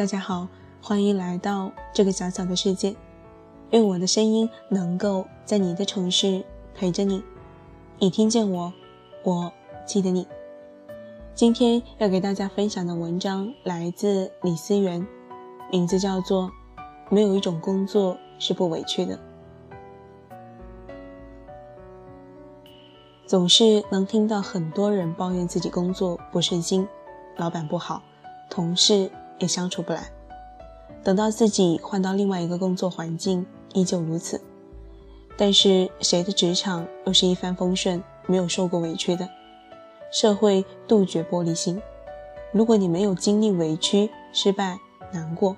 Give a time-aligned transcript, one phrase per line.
[0.00, 0.48] 大家好，
[0.80, 2.96] 欢迎来到这个小小的世界。
[3.68, 6.42] 愿我的声音能够在你的城市
[6.74, 7.22] 陪着你。
[7.98, 8.72] 你听见我，
[9.22, 9.52] 我
[9.84, 10.26] 记得你。
[11.34, 15.06] 今天要给大家分享的文章来自李思源，
[15.70, 16.44] 名字叫做
[17.10, 19.14] 《没有一种工作是不委屈的》。
[23.26, 26.88] 总是能听到很多人抱怨自己工作不顺心，
[27.36, 28.02] 老板不好，
[28.48, 29.10] 同事。
[29.40, 30.08] 也相处不来。
[31.02, 34.40] 等到自己换到另外一个工作环境，依旧如此。
[35.36, 39.28] 但是谁的职场又是一帆风顺，没有受过委屈的？
[40.12, 41.80] 社会杜绝玻璃心。
[42.52, 44.78] 如果你没有经历委屈、失败、
[45.12, 45.56] 难过，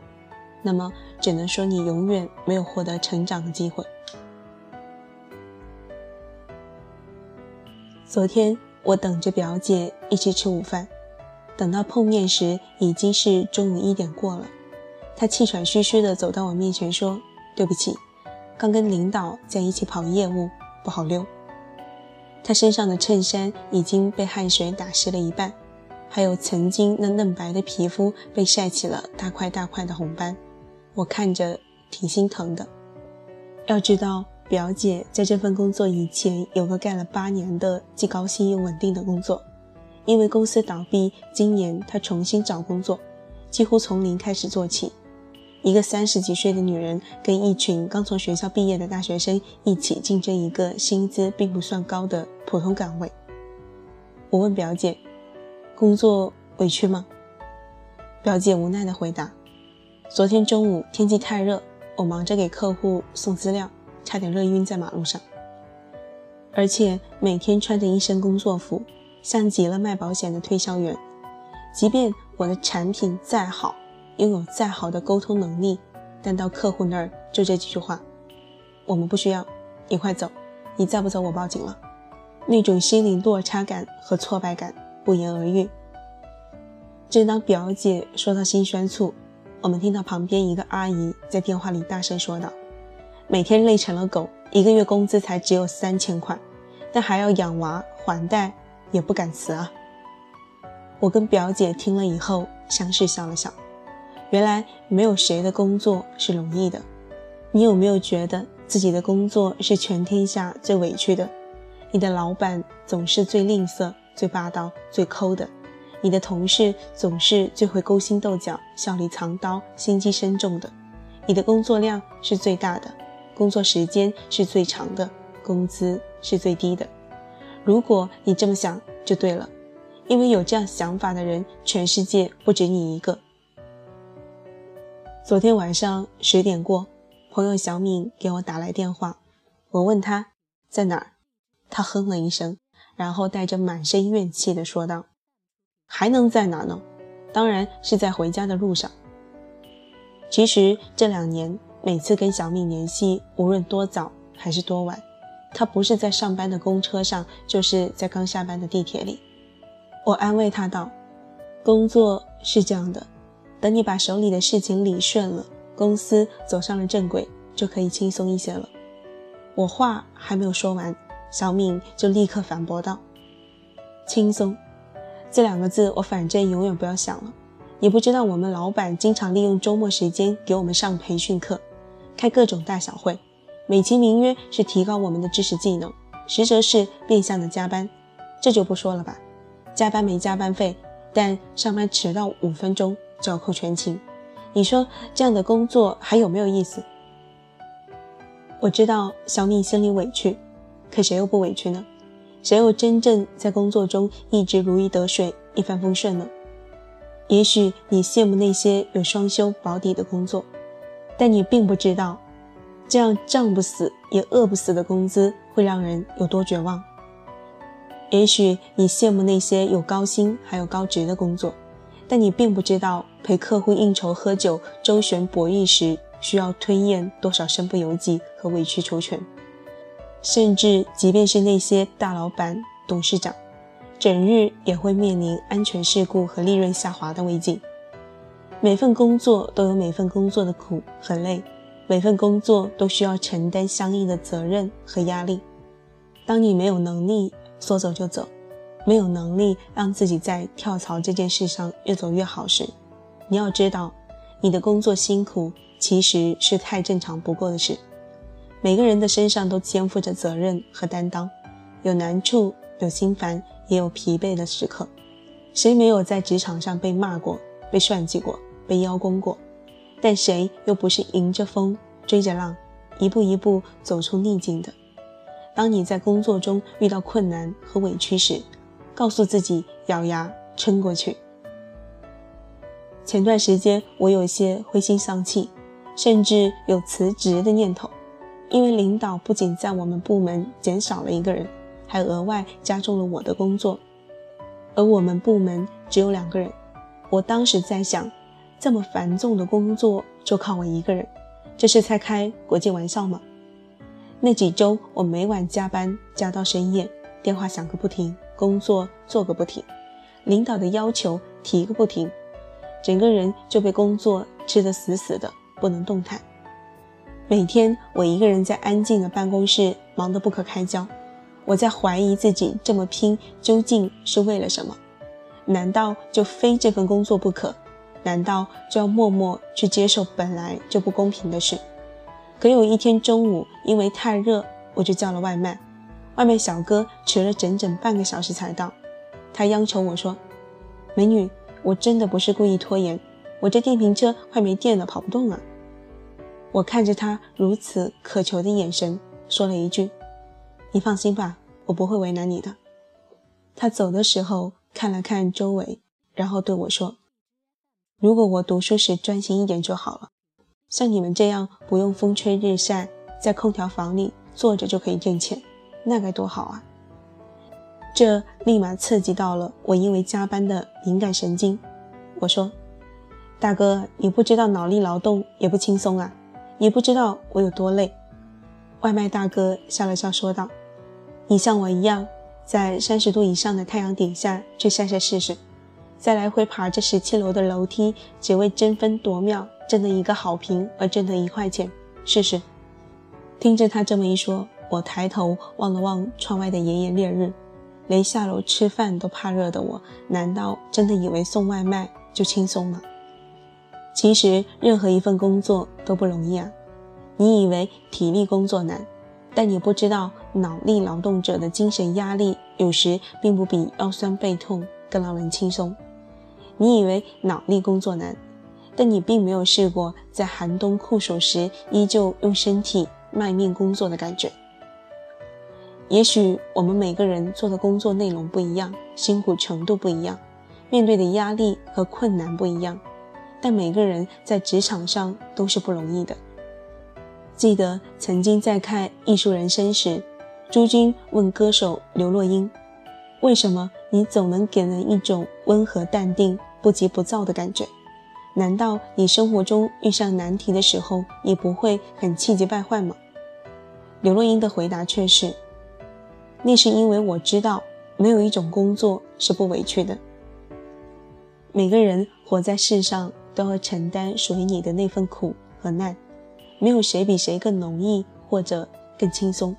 [0.62, 3.84] 那么只能说你永远没有获得成长的机会。
[8.06, 10.86] 昨天我等着表姐一起吃午饭。
[11.56, 14.46] 等到碰面时，已经是中午一点过了。
[15.14, 17.20] 他气喘吁吁地走到我面前，说
[17.54, 17.94] ：“对不起，
[18.56, 20.48] 刚跟领导在一起跑业务，
[20.82, 21.24] 不好溜。”
[22.42, 25.52] 他身上的衬衫已经被汗水打湿了一半，
[26.08, 30.36] 还有曾经那嫩白的皮肤被晒起了大块大块的红斑。
[30.94, 32.66] 我看着挺心疼的。
[33.66, 39.40] 要知道，表姐在这份工作以前有个干了八年的既高薪又稳定的工作。
[40.04, 42.98] 因为公司倒闭，今年她重新找工作，
[43.50, 44.92] 几乎从零开始做起。
[45.62, 53.10] 一个三十几岁的女人跟一群刚从学校毕业的大学生一起竞争一个薪资并不算高的普通岗位。
[54.28, 54.98] 我问表姐
[55.76, 57.06] ：“工作委屈吗？”
[58.24, 59.32] 表姐无奈地回答
[60.10, 61.62] ：“昨天中午天气太热，
[61.96, 63.70] 我忙着给客户送资料，
[64.02, 65.20] 差点热晕在马路上。
[66.52, 68.82] 而且每天穿着一身工作服。”
[69.22, 70.96] 像极了卖保险的推销员，
[71.72, 73.74] 即便我的产品再好，
[74.16, 75.78] 拥有再好的沟通能力，
[76.20, 78.00] 但到客户那儿就这几句话
[78.84, 79.46] ：“我们不需要，
[79.88, 80.28] 你快走，
[80.76, 81.78] 你再不走我报警了。”
[82.46, 84.74] 那种心理落差感和挫败感
[85.04, 85.70] 不言而喻。
[87.08, 89.14] 正当表姐说到心酸处，
[89.60, 92.52] 我们听到旁边一个阿姨在电话里大声说道
[93.28, 96.36] ：“每天累成了狗，一个月工资才只有三千块，
[96.92, 98.52] 但还要养娃还贷。”
[98.92, 99.72] 也不敢辞啊！
[101.00, 103.52] 我跟表姐听了以后，相视笑了笑。
[104.30, 106.80] 原来没有谁的工作是容易的。
[107.50, 111.28] 你有没有觉得自己的工作是全天下最委屈的？
[111.90, 115.46] 你的老板总是最吝啬、最霸道、最抠的；
[116.00, 120.68] 你的同事总是最会勾心斗角、笑里藏刀、心机深重的；
[121.26, 122.90] 你的工作量是最大的，
[123.34, 125.10] 工作时间是最长的，
[125.44, 126.88] 工资是最低的。
[127.64, 129.48] 如果你这么想就对了，
[130.08, 133.18] 因为有这样想法的人，全世界不止你一个。
[135.24, 136.86] 昨天晚上十点过，
[137.30, 139.18] 朋友小敏给我打来电话，
[139.70, 140.32] 我问他
[140.68, 141.12] 在哪儿，
[141.70, 142.58] 他哼了一声，
[142.96, 145.06] 然后带着满身怨气的说道
[145.86, 146.82] ：“还能在哪呢？
[147.32, 148.90] 当然是在回家的路上。”
[150.28, 155.00] 其实这两年每次跟小敏联系，无论多早还是多晚。
[155.54, 159.18] 他不是在上班的公车上，就是在刚下班的地铁里。
[160.04, 160.90] 我安慰他道
[161.62, 163.06] ：“工作是这样的，
[163.60, 165.44] 等你把手里的事情理顺了，
[165.76, 168.68] 公司走上了正轨，就可以轻松一些了。”
[169.54, 170.96] 我话还没有说完，
[171.30, 172.98] 小敏就立刻反驳道
[174.08, 174.56] ：“轻松
[175.30, 177.32] 这两个字，我反正永远不要想了。
[177.78, 181.60] 你不知道，我们老板经常利用周末时间给我们上培训课，
[182.16, 183.18] 开各种大小会。”
[183.66, 185.92] 美其名曰是提高我们的知识技能，
[186.26, 187.88] 实则是变相的加班。
[188.40, 189.18] 这就不说了吧，
[189.74, 190.74] 加班没加班费，
[191.12, 193.98] 但上班迟到五分钟就要扣全勤。
[194.52, 196.82] 你说这样的工作还有没有意思？
[198.60, 200.36] 我知道小米心里委屈，
[200.90, 201.84] 可谁又不委屈呢？
[202.42, 206.26] 谁又真正在工作中一直如鱼得水、一帆风顺呢？
[207.28, 210.44] 也许你羡慕那些有双休保底的工作，
[211.16, 212.18] 但你并不知道。
[212.92, 216.84] 这样胀不死也饿不死的工资会让人有多绝望？
[218.10, 221.54] 也许你羡慕那些有高薪还有高职的工作，
[222.06, 229.18] 但你并不知道陪客户应酬喝酒、周旋博弈时需要吞咽多少身不由己和委曲求全。
[230.20, 233.34] 甚至即便是那些大老板、董事长，
[233.98, 237.58] 整日也会面临安全事故和利润下滑的危机。
[238.60, 241.42] 每份工作都有每份工作的苦和累。
[241.86, 245.40] 每份工作都需要承担相应的责任和压力。
[246.24, 248.28] 当你没有能力说走就走，
[248.86, 252.68] 没有能力让自己在跳槽这件事上越走越好时，
[253.28, 253.92] 你要知道，
[254.40, 257.76] 你的工作辛苦其实是太正常不过的事。
[258.60, 261.28] 每个人的身上都肩负着责任和担当，
[261.82, 264.86] 有难处，有心烦，也有疲惫的时刻。
[265.52, 267.38] 谁没有在职场上被骂过、
[267.70, 269.36] 被算计过、被邀功过？
[270.02, 272.54] 但谁又不是迎着风、追着浪，
[272.98, 274.70] 一步一步走出逆境的？
[275.54, 278.42] 当你在工作中遇到困难和委屈时，
[278.94, 281.16] 告诉自己咬牙撑过去。
[283.04, 285.48] 前段时间我有些灰心丧气，
[285.96, 287.88] 甚至有辞职的念头，
[288.50, 291.46] 因为领导不仅在我们部门减少了一个人，
[291.86, 293.78] 还额外加重了我的工作，
[294.74, 296.50] 而我们部门只有两个人。
[297.10, 298.10] 我当时在想，
[298.62, 301.04] 这么繁重的工作就靠我一个人，
[301.56, 303.20] 这是在开国际玩笑吗？
[304.20, 306.88] 那几周我每晚加班加到深夜，
[307.24, 309.64] 电话响个不停，工作做个不停，
[310.22, 312.08] 领导的要求提个不停。
[312.84, 315.28] 整个人就被工作吃得死死的，
[315.60, 316.20] 不能动弹。
[317.26, 320.86] 每天我一个人在安静的办公室忙得不可开交，
[321.44, 324.76] 我在怀疑自己这么拼究竟是为了什么？
[325.46, 327.52] 难道就非这份工作不可？
[328.02, 331.58] 难道就要默默去接受本来就不公平的事？
[332.38, 334.44] 可有一天中午，因为太热，
[334.74, 335.58] 我就叫了外卖，
[336.16, 338.72] 外卖小哥迟了整整半个小时才到，
[339.32, 340.16] 他央求我说
[340.94, 341.30] ：“美女。”
[341.64, 342.98] 我真的不是故意拖延，
[343.38, 345.38] 我这电瓶车快没电了，跑不动了。
[346.50, 349.92] 我看着他如此渴求的眼神，说了一句
[350.74, 352.56] ：“你放心吧，我不会为难你的。”
[353.54, 355.78] 他走的时候看了看周围，
[356.14, 356.96] 然后对我说
[358.02, 360.08] ：“如果我读书时专心一点就好了，
[360.68, 362.88] 像你们这样不用风吹日晒，
[363.22, 365.40] 在空调房里坐着就可以挣钱，
[365.84, 366.64] 那该多好啊！”
[367.94, 371.56] 这立马刺激到了我因为加班的敏感神经。
[372.18, 372.50] 我说
[373.38, 376.12] ：“大哥，你不知道脑力劳动也不轻松啊，
[376.58, 377.92] 你不知道我有多累。”
[378.82, 380.48] 外卖大哥笑了笑说道
[381.28, 382.08] ：“你像我一样，
[382.44, 385.36] 在三十度以上的太阳底下去晒晒试试，
[386.02, 391.70] 再来回爬这十七楼的楼梯，只为争分夺秒挣得一个好评而挣得一块钱，
[392.04, 392.42] 试试。”
[393.38, 397.32] 听着他这么一说，我抬头望了望窗外的炎炎烈日。
[397.86, 402.82] 连下楼吃饭都怕热的我，难道真的以为送外卖就轻松了？
[403.94, 406.50] 其实任何一份工作都不容易啊！
[407.16, 408.84] 你以为体力工作难，
[409.36, 415.72] 但你不知道脑力劳动者的精神压力有时并不比腰酸背痛更让人轻松。
[416.62, 418.16] 你以为脑力工作难，
[418.76, 424.30] 但你并没有试过在寒冬酷暑时依旧用身体卖命工作的感觉。
[425.88, 430.16] 也许我们每个人做的工作内容不一样，辛苦程度不一样，
[430.70, 432.78] 面对的压力和困难不一样，
[433.40, 436.16] 但每个人在职场上都是不容易的。
[437.34, 440.00] 记得曾经在看《艺术人生》时，
[440.48, 442.48] 朱军问歌手刘若英
[443.20, 447.66] ：“为什么你总能给人一种温和淡定、不急不躁的感觉？
[448.34, 452.96] 难道你生活中遇上难题的时候，也不会很气急败坏吗？”
[454.00, 455.34] 刘若英的回答却是。
[456.42, 457.62] 那是因为我知道，
[457.96, 459.98] 没有一种工作是不委屈的。
[461.52, 465.94] 每个人活在世上，都要承担属于你的那份苦和难，
[466.58, 468.66] 没有谁比谁更容易或者
[468.98, 469.54] 更轻松。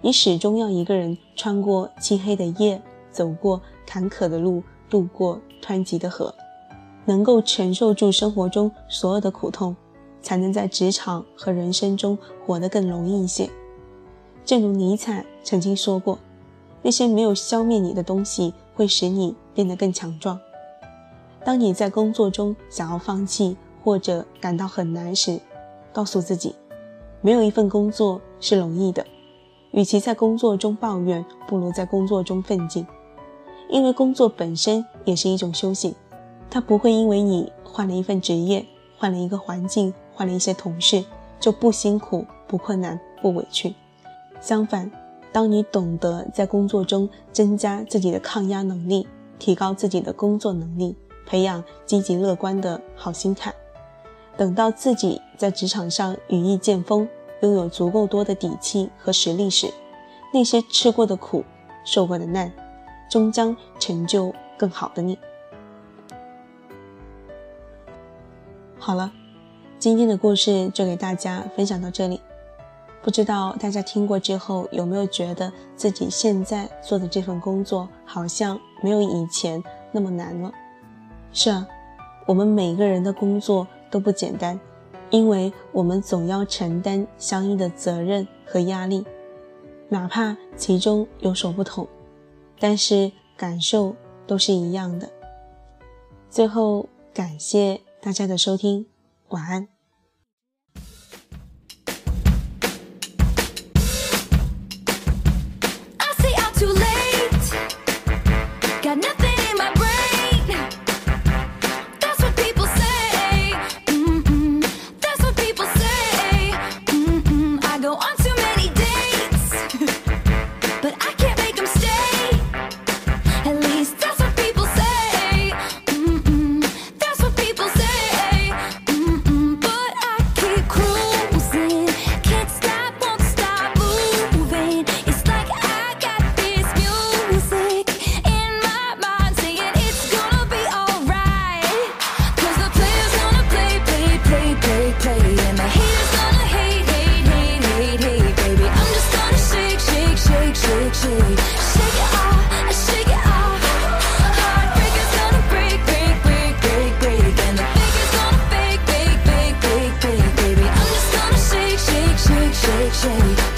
[0.00, 6.34] 你始终要一个人穿过漆黑的夜，走过坎坷的路，度过湍急的河，
[7.04, 9.76] 能够承受住生活中所有的苦痛，
[10.20, 13.48] 才能在职场和人生中活得更容易一些。
[14.44, 16.18] 正如尼采曾经说过
[16.82, 20.38] ：“那些没有消灭你的东西，会使你变得更强壮。”
[21.44, 25.40] 当你在工作中想要放弃或者感到很难时，
[25.92, 26.54] 告诉自己，
[27.20, 29.04] 没有一份工作是容易的。
[29.72, 32.86] 与其在工作中抱怨，不如在工作中奋进，
[33.70, 35.94] 因为工作本身也是一种修行。
[36.50, 38.66] 它不会因为你换了一份职业、
[38.98, 41.04] 换了一个环境、换了一些同事，
[41.40, 43.74] 就不辛苦、不困难、不委屈。
[44.40, 44.90] 相反，
[45.32, 49.06] 当你懂得在工作中增加自己的抗压能力，
[49.38, 50.94] 提高自己的工作能力，
[51.26, 53.54] 培养积极乐观的好心态，
[54.36, 57.08] 等到自己在职场上羽翼渐丰，
[57.40, 59.72] 拥有足够多的底气和实力时，
[60.34, 61.44] 那些吃过的苦、
[61.84, 62.52] 受过的难，
[63.10, 65.18] 终将成就更好的你。
[68.78, 69.12] 好了
[69.76, 72.20] 今天的故事就给大家分享到这里。
[73.02, 80.52] 不知道大家听过之后有没有觉得自己现在做的这份工作好像没有以前那么难了？
[81.32, 81.66] 是啊
[82.24, 84.60] 我们每个人的工作都不简单
[85.10, 89.04] 因为我们总要承担相应的责任和压力
[89.88, 91.88] 哪怕其中有所不同
[92.60, 93.96] 但是感受
[94.32, 95.10] 都是一样的。
[96.30, 98.86] 最后感谢大家的收听
[99.28, 99.71] 晚安。
[163.02, 163.51] shade.